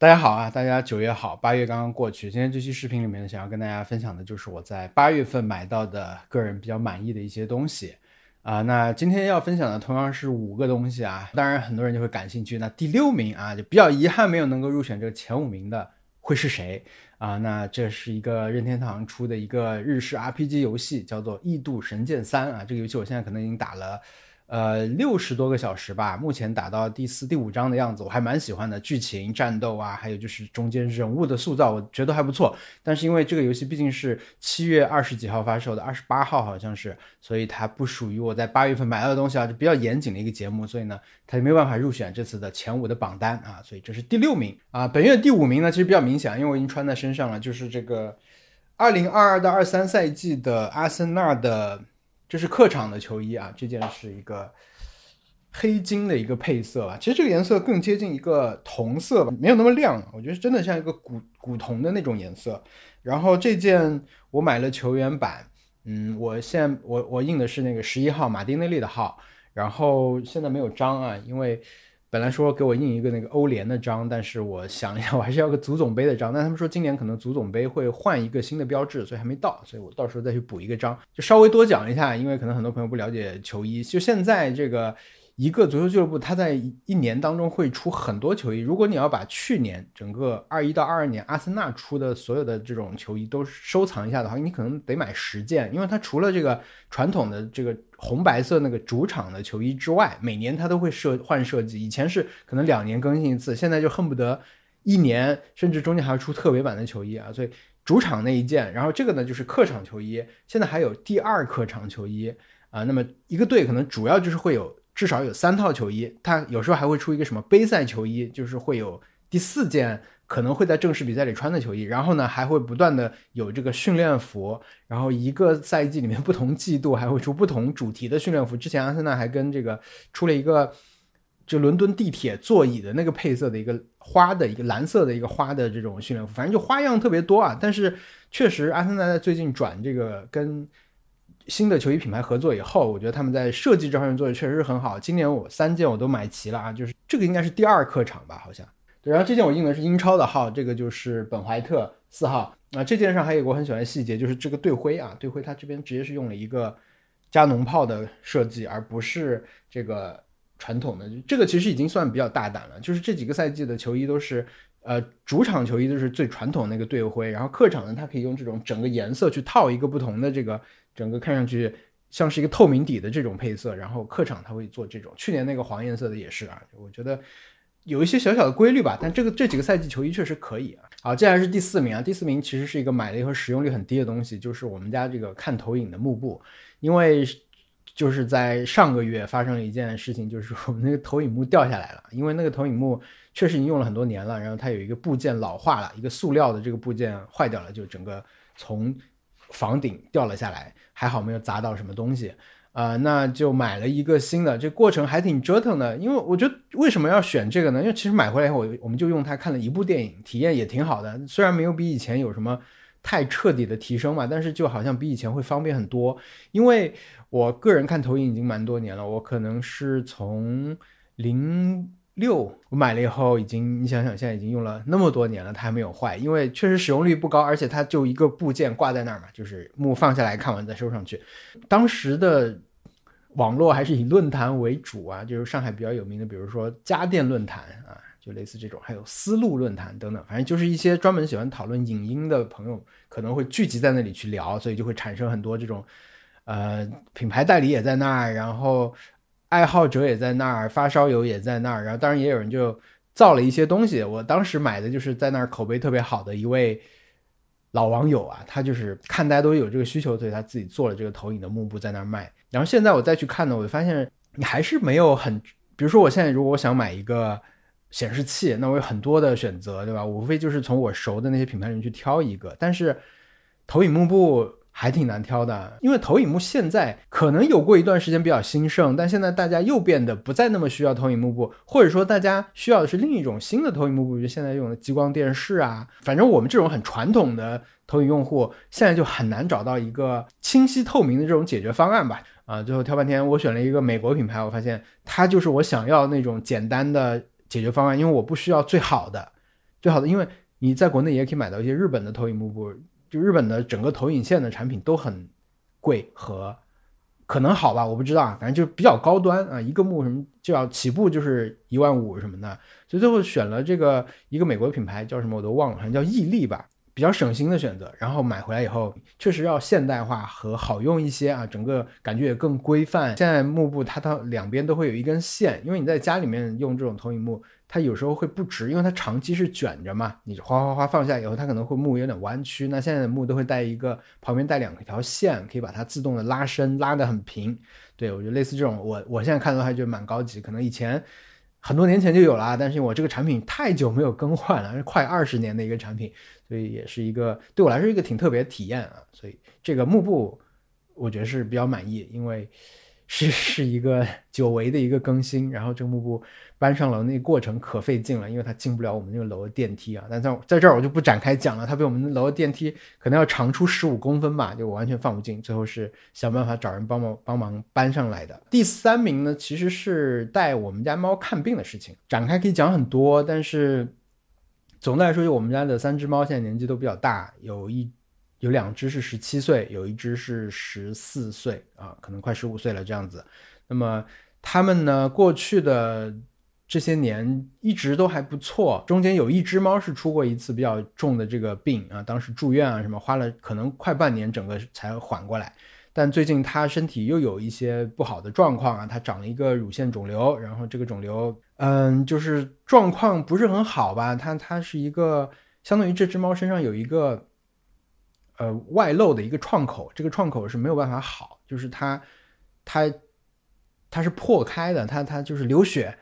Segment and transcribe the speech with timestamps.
[0.00, 0.48] 大家好啊！
[0.48, 2.30] 大家九月好，八月刚刚过去。
[2.30, 7.96] 今天这期视频里面，想要跟大家分享的就是我在八月份买到的个人比较满意的一些东西
[8.42, 8.62] 啊。
[8.62, 11.28] 那今天要分享的同样是五个东西啊。
[11.34, 15.90] 当然很多人就会感兴趣，那第六名啊，就比较遗憾没有能够入选这个前五名的
[16.20, 16.80] 会是谁
[17.18, 17.36] 啊？
[17.38, 22.64] 那这是一个任天堂出的一个日式 RPG 游戏，叫做《异度神剑三》啊。
[22.64, 24.00] 这个游戏我现在可能已经打了。
[24.48, 28.80] 呃，六十多个小时吧，目前打到第四、第五章的样子，我还蛮喜欢的。
[28.80, 32.56] 剧情、战斗啊，还有就是中间人物的塑造，我觉得还不错。
[32.82, 43.60] 但是因为这个游戏毕竟是七月二十几号发售的，二十八号好像是，所以它不属于我在八月份买到的东西啊，就比较严谨的一个节目，所以呢，它就没办法入选这次的前五的榜单啊。
[43.62, 44.88] 所以这是第六名啊。
[44.88, 48.16] 本月第五名呢，其实比较明显，因为我已经穿在身上了，就是这个
[48.78, 51.82] 二零二二到二三赛季的阿森纳的。
[52.28, 54.52] 这是客场的球衣啊，这件是一个
[55.52, 56.98] 黑金的一个配色吧。
[57.00, 60.02] 其实这个颜色更接近一个铜色吧，没有那么亮。
[60.12, 62.62] 我觉得真的像一个古古铜的那种颜色。
[63.02, 65.48] 然后这件我买了球员版，
[65.84, 69.18] 嗯，我现在我我印的是那个十一号马丁内利的号，
[69.54, 71.62] 然后现在没有章啊，因为。
[72.10, 76.32] 本来说给我印一个那个欧联的章，但是我想一下，我还是要个足总杯的章。
[76.32, 80.98] 但他们说今年可能足总杯会换一个新的标志，所以还没到，所以我到时候再去补一个章。
[81.12, 84.94] 就稍微多讲一下，因为可能很多朋友不了解球衣，就现在这个。
[85.38, 88.58] 一个足球俱乐部，它在一年当中会出很多球衣。
[88.58, 101.80] 如果你要把去年整个二一到二二年阿森纳出的所有的这种球衣都收藏一下的话，你可能得买十件，因为它除了这个传统的这个红白色那个主场的球衣之外，每年它都会设换设计。
[101.80, 104.40] 以前是可能两年更新一次，现在就恨不得
[104.82, 107.32] 一年，甚至中间还要出特别版的球衣啊。
[107.32, 107.50] 所以
[107.84, 112.34] 主场那一件，然后这个呢就是客场球衣，现在还有第二客场球衣
[112.70, 112.82] 啊。
[112.82, 114.76] 那么一个队可能主要就是会有。
[114.98, 121.82] 至少有三套球衣，它有时候还会出一个什么杯赛球衣，就是会有第四件可能会在正式比赛里穿的球衣。
[121.82, 128.56] 然后呢，还会不断的有这个训练服，然后一个赛季里面不同季度还会出不同主题的训练服。
[128.56, 129.80] 之前阿森纳还跟这个
[130.12, 130.72] 出了一个
[131.46, 137.56] 就伦敦地铁座椅的那个配色的一个花的一个蓝色的一个花的这种训练服，反正就花样特别多啊。
[137.60, 137.96] 但是
[138.32, 140.68] 确实阿森纳在最近转这个跟。
[141.48, 144.98] 新的球衣品牌合作以后，我觉得他们在设计这方面做的确实是很好。
[144.98, 148.66] 今年我三件我都买齐了啊，就是这个应该是第二客场吧，好像。
[149.02, 152.84] 对，然后这件我印的是英超的号，这个就是本怀特四号啊。
[152.84, 156.76] 这件上还有一个我很喜欢的细节，就是这个队徽啊，队徽它这边直接是用了一个
[157.30, 160.22] 加农炮的设计，而不是这个
[160.58, 161.10] 传统的。
[161.26, 164.46] 这个其实已经算比较大胆了，就是这几个赛季的球衣都是。
[164.82, 170.58] 呃，主场球衣都是最传统那个队徽，然后客场呢，它可以用这种整个颜色去套一个不同的这个，
[170.98, 171.72] 整个看上去
[172.10, 175.12] 像是一个透明底的这种配色，然后客场它会做这种。
[175.16, 177.20] 去年那个黄颜色的也是啊，我觉得
[177.84, 180.90] 有一些小小的规律吧，但这个这几个赛季球衣确实可以啊。
[181.00, 186.42] 好，接下来是第四名啊，第四名其实是一个买了以后使用率很低的东西，就是我们家这个看投影的幕布，
[186.80, 187.24] 因为
[187.94, 193.00] 就是在上个月发生了一件事情，就是我们那个投影幕掉下来了，因为那个投影幕。
[193.34, 198.24] 确实已经用了很多年了，然后它有一个部件老化了，一个塑料的这个部件坏掉了，就整个
[198.56, 198.92] 从
[199.50, 202.32] 房顶掉了下来，还好没有砸到什么东西，
[202.72, 207.80] 呃，那就买了一个新的，这过程还挺折腾的，因为我觉得为什么要选这个呢？
[207.80, 212.58] 因为其实买回来以后，我我们就用它看了一部电影，体验也挺好的，虽然没有比以前有什么
[213.02, 216.16] 太彻底的提升嘛，但是就好像比以前会方便很多。
[216.52, 216.94] 因为
[217.30, 220.76] 我个人看投影已经蛮多年了，我可能是从
[221.16, 221.90] 零。
[222.18, 231.22] 六，我买了以后已经，你想想，现在已经用了那么多年了，它还没有坏，因为确实使用率不高，而且它就一个部件挂在那儿嘛，就是幕放下来看完再收上去。
[231.68, 232.58] 当时的
[233.36, 245.84] 网络还是以论坛为主啊，就是上海比较有名的，比如说家电论坛啊，就类似这种，还有思路论坛等等，反正就是一些专门喜欢讨论影音的朋友可能会聚集在那里去聊，所以就会产生很多这种，
[246.46, 248.92] 呃，品牌代理也在那儿，然后。
[249.48, 252.78] 爱好者也在那儿，发烧友也在那儿，然后当然也有人就
[253.14, 254.02] 造了一些东西。
[254.02, 256.78] 我当时买的就是在那儿口碑特别好的一位
[257.70, 262.30] 老网友啊，他就是看大家都有这个需求，所以他自己做了这个投影的幕布在那儿卖。
[262.50, 265.38] 然后现在我再去看呢，我就发现你还是没有很，
[265.76, 267.40] 比如说我现在如果我想买一个
[267.90, 270.04] 显示器，那我有很多的选择，对吧？
[270.04, 272.94] 我无非就是从我熟的那些品牌里面去挑一个，但是
[273.66, 274.57] 投影幕布。
[274.80, 285.84] 还挺难挑的，因为投影幕现在可能有过一段时间比较兴盛，但现在大家又变得不再那么需要投影幕布，或者说大家需要的是另一种新的投影幕布，比如现在用的激光电视啊。
[286.02, 292.22] 反正我们这种很传统的投影用户，现在就很难找到一个清晰透明的这种解决方案吧。
[292.44, 299.32] 啊，最后挑半天，我选了一个美国品牌，我发现它就是我想要那种简单的解决方案，因为我不需要最好的。
[299.82, 300.28] 最好的，因为
[300.60, 302.72] 你在国内也可以买到一些日本的投影幕布，
[303.10, 305.28] 就日本的整个投影线的产品都很
[305.80, 306.56] 贵和
[307.26, 312.58] 可能好吧，我不知道啊，反正就比较高端啊，一个幕什么就要起步就是一万五什么的，
[312.88, 316.66] 所以最后选了这个一个美国品牌叫什么我都忘了，好像叫毅力吧。
[316.94, 323.16] 比较省心的选择，然后买回来以后确实要现代化和好用一些啊，整个感觉也更规范。
[323.16, 332.66] 现在幕布它它两边都会有一根线，因为你在家里面用这种投影幕，它有时候会不直，因为它长期是卷着嘛，你哗哗哗放下以后，它可能会幕有点弯曲。
[332.66, 337.56] 那现在的幕都会带一个旁边带两条线，可以把它自动的拉伸，拉得很平。
[337.94, 341.04] 对我觉得类似这种，我我现在看到还觉得蛮高级，可能以前。
[341.60, 346.10] 很多年前就有了，但是我这个产品太久没有更换了，快二十年的一个产品，
[346.48, 349.02] 所以也是一个对我来说一个挺特别的体验啊。
[349.12, 350.40] 所以这个幕布，
[350.94, 352.48] 我觉得是比较满意，因为。
[353.10, 356.22] 是是一个久违的一个更新，然后这个幕布
[356.58, 360.04] 搬上楼那过程可费劲了，因为它进不了我们那个楼的电梯啊。
[360.10, 365.40] 但在在这儿我就不展开讲了，它比我们楼的电梯可能要长出十五公分吧，就我完全放不进。
[365.40, 368.38] 最后是想办法找人帮忙帮忙搬上来的。
[368.50, 373.88] 第三名呢，其实是带我们家猫看病的事情，展开可以讲很多，但是
[374.80, 377.90] 总的来说，就我们家的三只猫现在年纪都比较大，有一。
[378.40, 383.24] 有两只是十七岁，有一只是十四岁啊，可能快十五岁了这样子。
[383.66, 384.04] 那么
[384.40, 386.14] 他们呢，过去的
[386.68, 388.84] 这些年一直都还不错。
[388.86, 395.52] 中间有一只猫是出过一次比较重的这个病啊，当时住院啊什么，花了可能快半年整个才缓过来。
[395.92, 404.14] 但最近它身体又有一些不好的状况啊，它长了一个乳腺肿瘤，然后这个肿瘤嗯，就是状况不是很好吧？
[404.14, 405.28] 它它是一个
[405.64, 407.26] 相当于这只猫身上有一个。
[408.38, 412.00] 呃，外露的一个创口，这个创口是没有办法好，就是它，
[412.64, 412.88] 它，
[413.90, 415.92] 它是破开的，它它就是流血，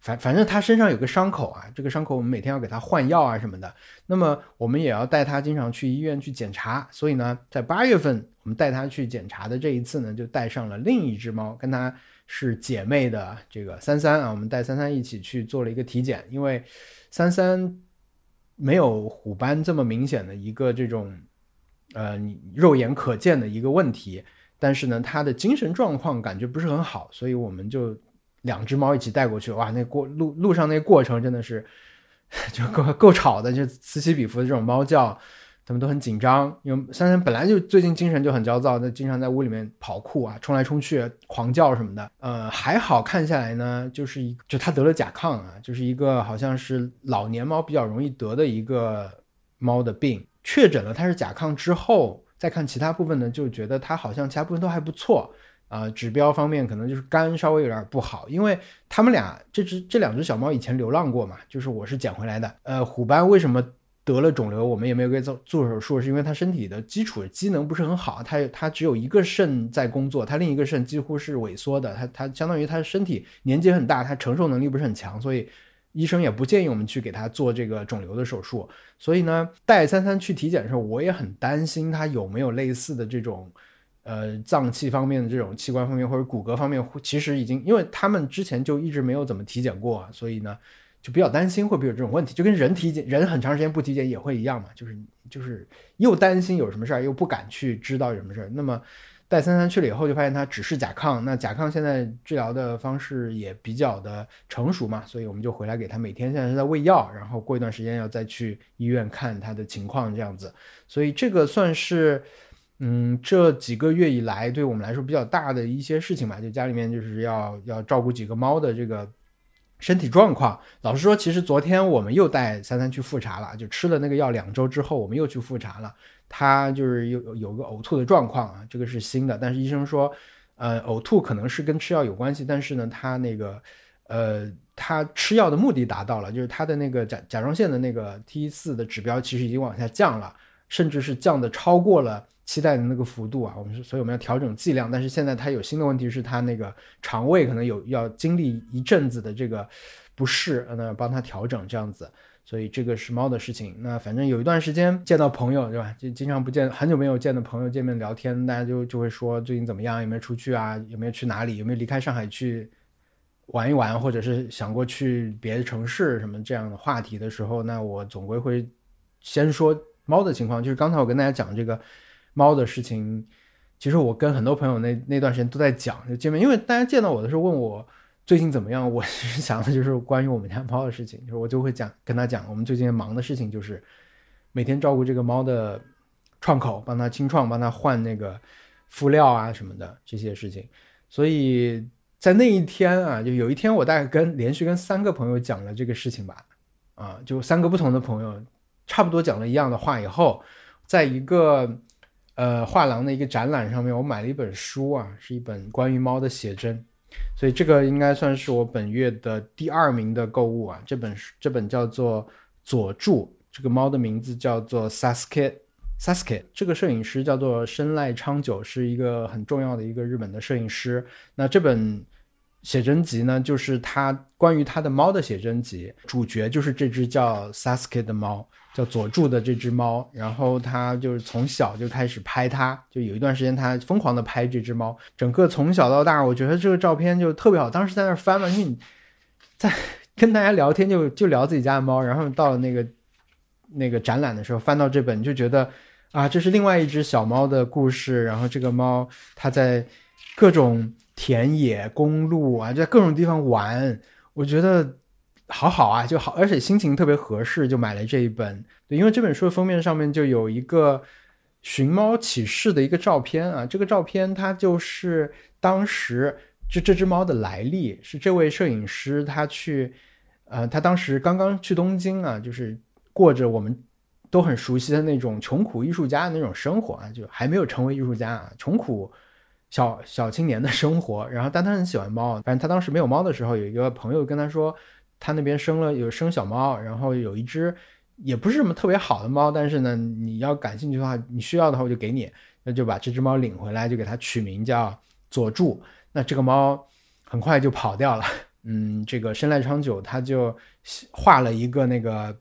[0.00, 11.90] 反反正它身上有个伤口啊，这个伤口我们每天要给它换药啊什么的，那么我们也要带它经常去医院去检查，所以呢，在八月份我们带它去检查的这一次呢，就带上了另一只猫，跟它
[12.26, 16.62] 是姐妹的这个三三啊，我们带三三一起去做了一个体检，因为
[17.10, 17.74] 三三
[18.54, 21.18] 没有虎斑这么明显的一个这种。
[21.94, 24.22] 呃，你肉眼可见的一个问题，
[24.58, 27.96] 但是呢，他的精神状况感觉不是很好，所以我们就
[28.42, 29.52] 两只猫一起带过去。
[29.52, 31.64] 哇，那过路路上那过程真的是
[32.52, 35.16] 就够够吵的，就此起彼伏的这种猫叫，
[35.64, 36.54] 他们都很紧张。
[36.62, 42.10] 因为珊珊本来就最近精神就很焦躁，那经常在屋里面跑酷啊，冲来冲去，狂叫什么的。
[42.18, 49.10] 呃，还好看下来呢，就是一就他得了甲亢啊，就是一个好像是老年猫比较容易得的一个
[49.58, 50.26] 猫的病。
[50.48, 55.34] 确诊了它是甲亢之后，再看其他部分呢，就觉得它好像其他部分都还不错
[55.66, 55.90] 啊。
[55.90, 58.56] 指标方面可能就是肝稍微有点不好，因为
[58.88, 62.54] 他们俩这只这两只小猫以前流浪过嘛，就是我是捡回来的。
[62.62, 63.60] 呃，虎斑为什么
[64.04, 75.48] 得了肿瘤，我们也没有给做做手术，是因为它身体的基础机能不是很好，它它只有一个肾在工作，它另一个肾几乎是萎缩的，它它相当于它身体年纪很大，它承受能力不是很强，所以。
[75.96, 83.50] 医生也不建议我们去给他做这个肿瘤的手术，所以呢，带三三去体检的时候，我也很担心他有没有类似的这种，
[84.02, 90.58] 呃，脏器方面的这种器官方面或者骨骼方面，其实已经，因为他们之前就一直没有怎么体检过，所以呢，
[91.00, 94.94] 就比较担心会不会有这种问题，就跟人体检，人很长时间不体检也会一样嘛，就是
[95.30, 98.80] 就是又担心有什么事儿，又不敢去知道有什么事儿，那么。
[99.28, 101.20] 带三三去了以后，就发现他只是甲亢。
[101.20, 110.54] 那甲亢现在治疗的方式也比较的成熟嘛，所以我们就回来给他每天现在是在喂药，然后过一段时间要再去医院看他的情况这样子。
[110.86, 112.22] 所以这个算是，
[112.78, 116.40] 嗯，这几个月以来对我们来说比较大的一些事情吧。
[116.40, 119.10] 就家里面就是要要照顾几个猫的这个
[119.86, 120.58] 身体状况。
[120.80, 125.94] 老实说，其实昨天我们又带三三去复查了，就吃了那个药两周之后，我们又去复查了。
[126.28, 130.12] 他就是有有个呕吐的状况啊，这个是新的，但是医生说，
[130.56, 133.62] 呃，呕吐可能是跟吃药有关系，但是呢，他那个，
[134.08, 140.34] 呃，他吃药的目的达到了，就是他的那个甲甲状腺的那个 T 四的指标其实已经往下降了，
[140.68, 149.68] 甚至是降的超过了期待的那个幅度啊，我们是所以我们要调整剂量，但是现在他有新的问题是他那个肠胃可能有要经历一阵子的这个
[150.14, 152.10] 不适，那帮他调整这样子。
[152.48, 153.74] 所以这个是猫的事情。
[153.80, 155.92] 那反正有一段时间见到朋友，对吧？
[155.98, 160.80] 就经常不见，很久没有见的朋友见面聊天，大家就就会说最近怎么样，有没有出去啊？
[160.86, 161.56] 有没有去哪里？
[161.56, 162.70] 有没有离开上海去
[163.46, 168.64] 玩一玩，或者是想过去别的城市什么这样的话题的时候，那我总归会
[169.20, 170.62] 先说猫的情况。
[170.62, 171.80] 就是刚才我跟大家讲这个
[172.36, 173.26] 猫的事情，
[173.78, 177.84] 其实我跟很多朋友那那段时间都在讲，就见面，因为大家见到我的时候问我。
[178.26, 178.92] 最近怎么样？
[178.92, 183.80] 我 是想的就是关于我们家猫的事情，就是我就会讲跟他讲，我们最近忙的事情就是
[184.50, 185.80] 每天照顾这个猫的
[186.40, 188.36] 创口，帮它清创，帮它换那个
[188.88, 190.68] 敷料啊什么的这些事情。
[191.08, 191.88] 所以
[192.18, 196.44] 在那一天啊，就有一天我大概跟连续跟三个朋友讲了这个事情吧，
[196.96, 198.42] 啊，就三个不同的朋友
[198.88, 200.42] 差不多讲了一样的话以后，
[200.84, 201.78] 在一个
[202.36, 206.82] 呃画廊的一个展览上面，我买了一本书啊，是一本关于猫的写真。
[207.34, 210.82] 所以这个应该算是我本月的第二名的购物啊！
[210.84, 212.26] 这本书这本叫做
[212.62, 215.54] 佐助，这个猫的名字叫做 Sasuke
[215.98, 221.06] Sasuke，这个摄影师叫做深濑昌久，是一个很重要的一个日本的摄影师。
[221.34, 222.04] 那这本
[222.62, 228.46] 写真集呢，就是他关于他的猫的写真集，主角就是这只叫 Sasuke 的猫。
[228.76, 237.70] 叫佐助的这只猫，然后他就是从小就开始拍它，就有一段时间他疯狂的拍这只猫，整个从小到大，我觉得这个照片就特别好。
[237.70, 238.78] 当时在那翻嘛，因为你
[239.56, 239.72] 在
[240.14, 242.86] 跟大家聊天，就就聊自己家的猫，然后到了那个
[243.68, 245.66] 那个展览的时候，翻到这本就觉得
[246.12, 248.24] 啊，这是另外一只小猫的故事。
[248.24, 249.82] 然后这个猫它在
[250.36, 253.98] 各种田野、公路啊，在各种地方玩，
[254.34, 254.96] 我觉得。
[255.48, 258.64] 好好啊，就好，而且心情特别合适，就买了这一本。
[258.88, 261.00] 对，因为这本书的封面上面就有一个
[261.62, 266.36] 寻猫启事的一个照片啊，这个照片它就是当时
[266.68, 269.94] 就这只猫的来历，是这位摄影师他去，
[270.46, 272.76] 呃，他当时刚刚去东京啊，就是
[273.12, 273.76] 过着我们
[274.30, 279.12] 都很熟悉的那种穷苦艺术家的那种生活啊，就还没有成为艺术家啊，穷苦
[279.70, 281.28] 小小青年的生活。
[281.28, 284.74] 然后，但他很喜欢猫，反正他当时没有猫的时候，有一个朋友跟他说。
[285.18, 287.74] 他那边生了有生小猫，然后有一只
[288.16, 292.30] 也不是什么特别好的猫，但是呢，你要感兴趣的话，你需要的话我就给你，
[292.62, 294.98] 那就把这只猫领回来，就给它取名叫
[295.30, 295.82] 佐助。
[296.12, 296.86] 那这个猫
[297.24, 298.24] 很快就跑掉了，
[298.64, 300.56] 嗯，这个深濑昌久他就
[301.10, 302.34] 画了一个那个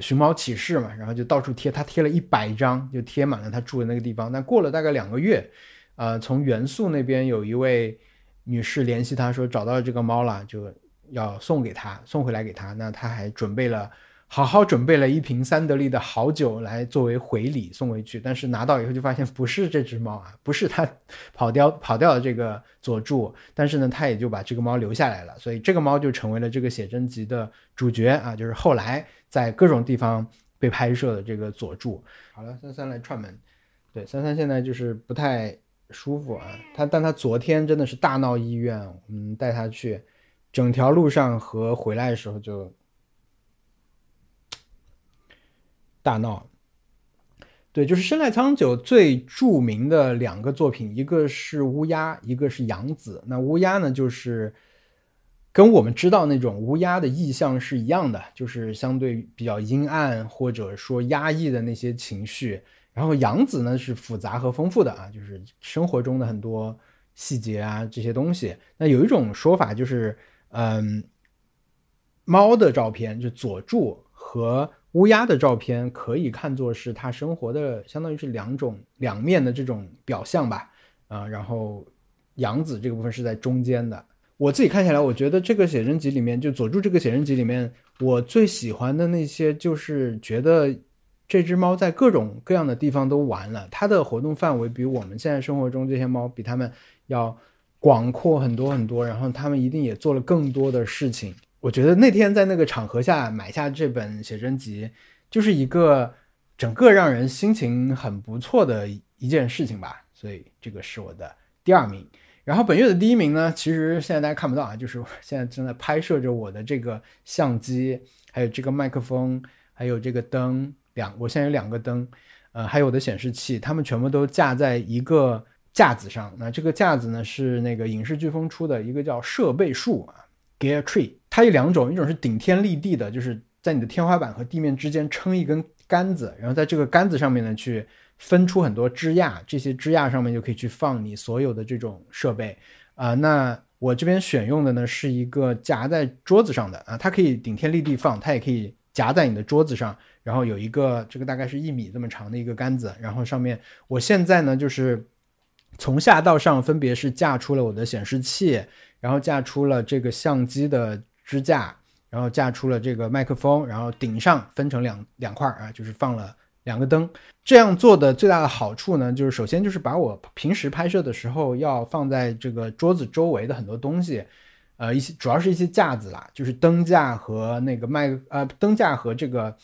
[0.00, 4.32] 寻猫启事嘛，然后就到处贴，他贴了一百张，就贴满了他住的那个地方。
[4.32, 5.48] 但过了大概两个月，
[5.96, 7.98] 呃，从元素那边有一位
[8.44, 10.72] 女士联系他说找到了这个猫了，就。
[11.14, 13.88] 要送给他，送回来给他，那他还准备了，
[14.26, 18.18] 好好准备了一瓶三得利的好酒来作为回礼送回去。
[18.20, 20.86] 但是拿到以后就发现不是这只猫啊，不是他
[21.32, 23.32] 跑掉跑掉的这个佐助。
[23.54, 30.26] 但是呢，他也就把这个猫留下来了，所以这个猫就成为了这个写真集的主角啊，就是后来在各种地方
[30.58, 32.02] 被拍摄的这个佐助。
[32.32, 33.38] 好了，三三来串门，
[33.92, 35.56] 对，三三现在就是不太
[35.90, 36.44] 舒服啊，
[36.74, 40.02] 他但他昨天真的是大闹医院，我们带他去。
[40.54, 42.72] 整条路上和回来的时候就
[46.00, 46.46] 大闹，
[47.72, 53.20] 对，就是深濑仓九最著名的两个作品，一个是乌鸦，一个是杨子。
[53.26, 54.54] 那乌鸦呢，就是
[55.50, 62.62] 跟我们知道那种乌鸦的意象是一样的，就是相对比较阴暗或者说压抑的那些情绪。
[62.92, 66.78] 然后杨子呢是复杂和丰富的啊，就是生活中的很多
[67.16, 68.54] 细节啊这些东西。
[68.76, 70.16] 那有一种说法就是。
[70.56, 71.02] 嗯，
[72.24, 80.70] 猫的照片就佐助和乌鸦的照片，可以看作是他生活的，相当于是两种两面的这种表象吧。
[81.08, 81.84] 啊，然后
[82.36, 84.04] 杨子这个部分是在中间的。
[84.36, 87.68] 我自己看下来，我觉得这个写真集里面，就佐助这个写真集里面，
[87.98, 90.72] 我最喜欢的那些，就是觉得
[91.26, 96.70] 这只猫在各种各样的地方都玩了，它的活动范围比我们现在生活中这些猫比它们
[97.08, 97.36] 要。
[97.84, 101.34] 广阔很多很多，然后他们一定也做了更多的事情。
[101.60, 104.88] 我觉得那天在那个场合下买下这本写真集，
[105.30, 106.14] 就是一个
[106.56, 108.88] 整个让人心情很不错的
[109.18, 110.02] 一件事情吧。
[110.14, 111.30] 所以这个是我的
[111.62, 112.08] 第二名。
[112.42, 118.00] 然后本月的第一名呢，其实现在大家看不到啊，就是我现在正在拍摄着我的这个相机，
[118.32, 119.42] 还有这个麦克风，
[119.74, 122.08] 还有这个灯两，我现在有两个灯，
[122.52, 125.44] 呃，还有我的显示器，它们全部都架在一个。
[125.74, 130.14] 架子上，那这个架子呢是那个影视飓风出的一个叫设备树啊
[130.60, 131.14] ，Gear Tree。
[131.28, 137.84] 它有两种，一种是顶天立地的，就是在你的天花板和地面之间撑一根杆子，然后在这个杆子上面呢去
[138.18, 142.56] 分出很多支架，这些支架上面就可以去放你所有的这种设备
[142.94, 143.14] 啊。
[143.14, 155.04] 那我这边选用的呢是一个夹在桌子上的啊，它可以顶天立地放，它也可以夹在你的桌子上，然后有一个这个大概是一米这么长的一个杆子，然后上面我现在呢就是。
[155.76, 158.62] 从下到上分别是架出了我的显示器，
[159.00, 161.74] 然后架出了这个相机的支架，
[162.08, 167.08] 然后架出了这个麦克风，然后顶上分成两两块啊，就是放了两个灯。
[167.44, 174.24] 这样做的最大的好处呢，就是首先就是把我平时拍摄的时候要放在这个桌子周围的很多东西，
[174.76, 179.54] 呃一些主要是一些架子啦，就是灯架和那个麦呃灯架和这个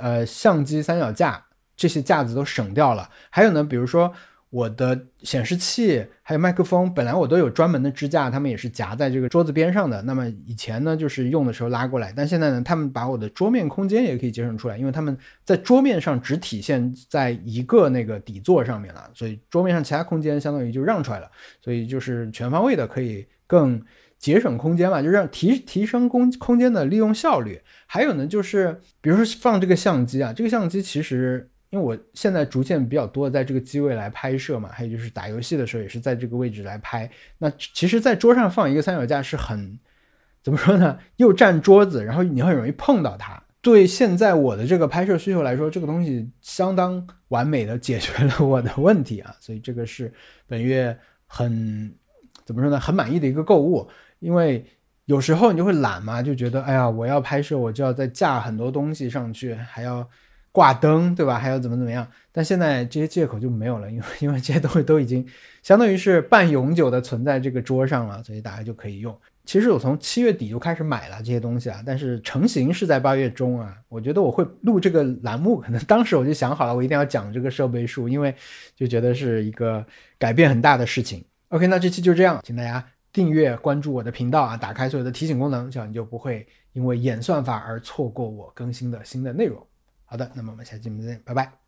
[0.00, 1.44] 呃相机三脚架
[1.76, 3.10] 这些架子都省掉了。
[3.28, 4.12] 还有呢，比如说。
[4.52, 10.02] 我的显示器还有麦克风，本来我都有专门的支架，他们也是夹在这个桌子边上的。
[10.02, 21.30] 那么以前呢，就是用的时候拉过来，但现在呢，他们把我的桌面空间也可以节省出来，因为他们在桌面上只体现在一个那个底座上面了，所以桌面上其他空间相当于就让出来了，
[21.62, 23.82] 所以就是全方位的可以更
[24.18, 27.58] 节省空间嘛，就让提提升空空间的利用效率。
[27.86, 31.48] 还有呢，就是比如说放这个相机啊，这个相机其实。
[31.72, 37.10] 因为我现在逐渐比较多的在这个机位来拍摄嘛，还有就是打游戏的时候也是在这个位置来拍。
[37.38, 39.78] 那其实，在桌上放一个三脚架是很
[40.42, 40.98] 怎么说呢？
[41.16, 43.42] 又占桌子，然后你很容易碰到它。
[43.62, 49.34] 对现在我的这个拍摄需求来说，这个东西相当完美的解决了我的问题啊！
[49.40, 50.12] 所以这个是
[50.46, 50.94] 本月
[51.26, 51.90] 很
[52.44, 52.78] 怎么说呢？
[52.78, 53.88] 很满意的一个购物。
[54.18, 54.62] 因为
[55.06, 60.06] 有时候你就会懒嘛，就觉得哎呀，我要拍摄，我就要再架很多东西上去，还要。
[60.52, 61.38] 挂灯对吧？
[61.38, 62.06] 还有怎么怎么样？
[62.30, 65.26] 但现在这些借口就没有了，因为 因为这些东西都已经
[65.62, 69.18] 相当于是半永久的存在这个桌上了，所以大家就可以用。
[69.44, 73.76] 其实我从七月底就开始买了这些东西啊，但是成型是在八月中啊。
[73.88, 78.32] 我觉得我会录这个栏目，可能当时我就想好了，我一定要讲这个设备数，因为
[78.76, 79.84] 就觉得是一个
[80.16, 81.24] 改变很大的事情。
[81.48, 89.66] OK，那这期就这样，请大家订阅关注我的频道啊，打开所有的提醒功能，这样你就不会因为演算法而错过我更新的新的内容。
[90.12, 91.61] 好的，那么我们下期节目再见，拜拜。